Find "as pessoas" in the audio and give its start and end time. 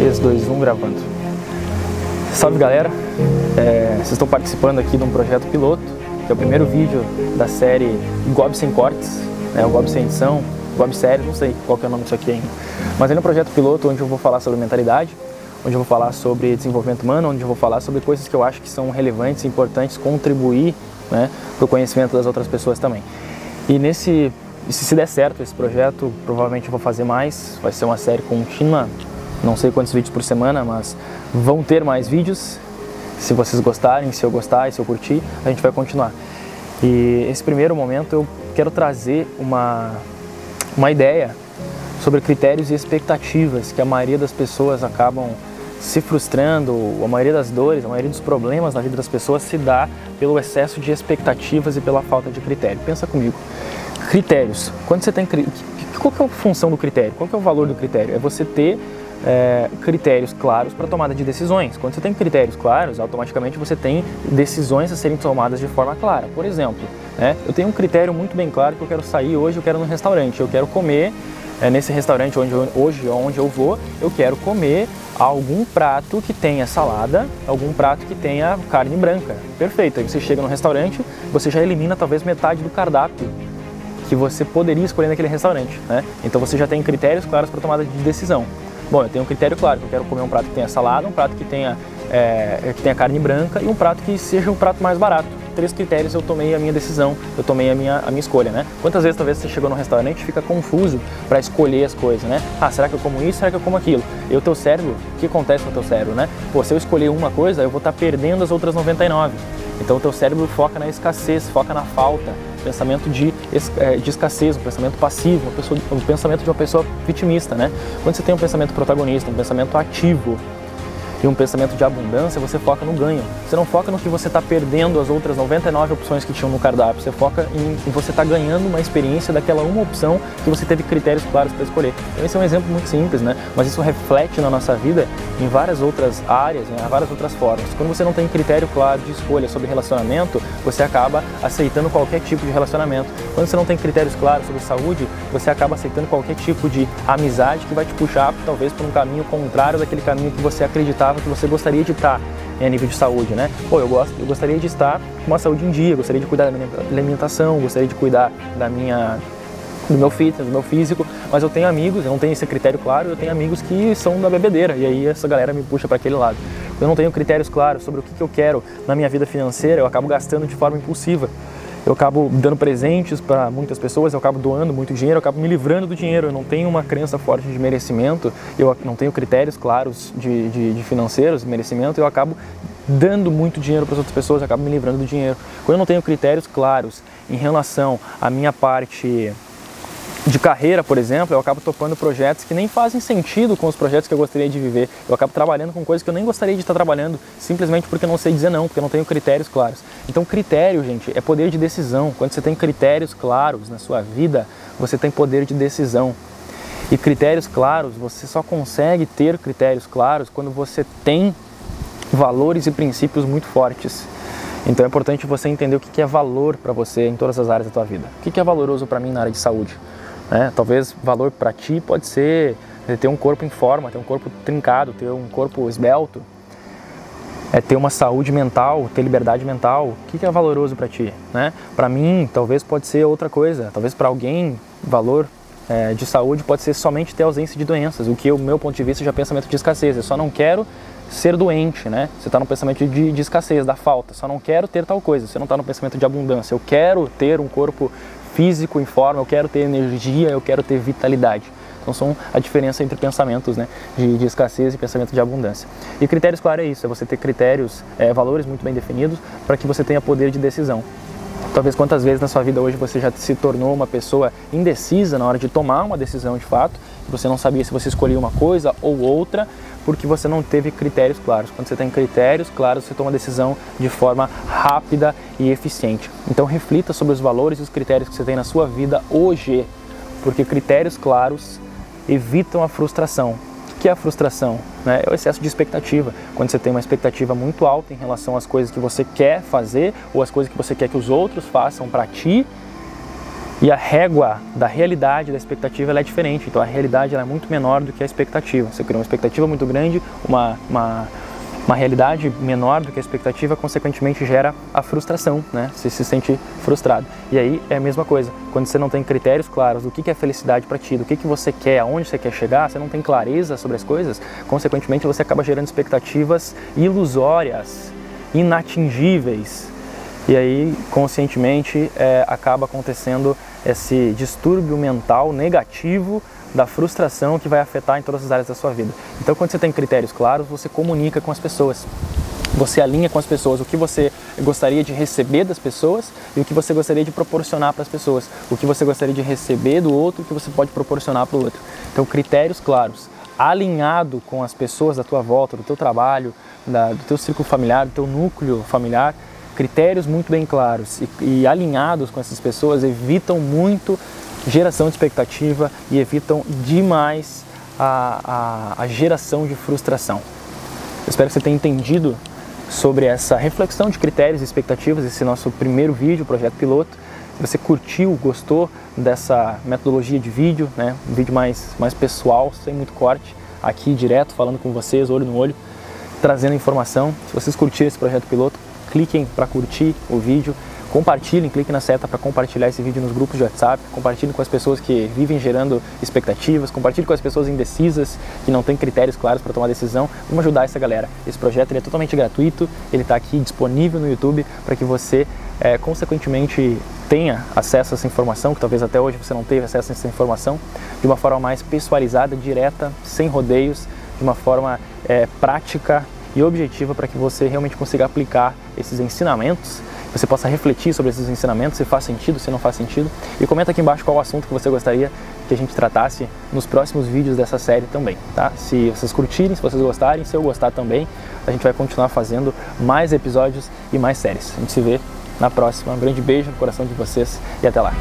331.30-331.86, 333.18-333.60, 337.82-338.28, 344.42-344.96, 384.42-384.80, 387.12-387.48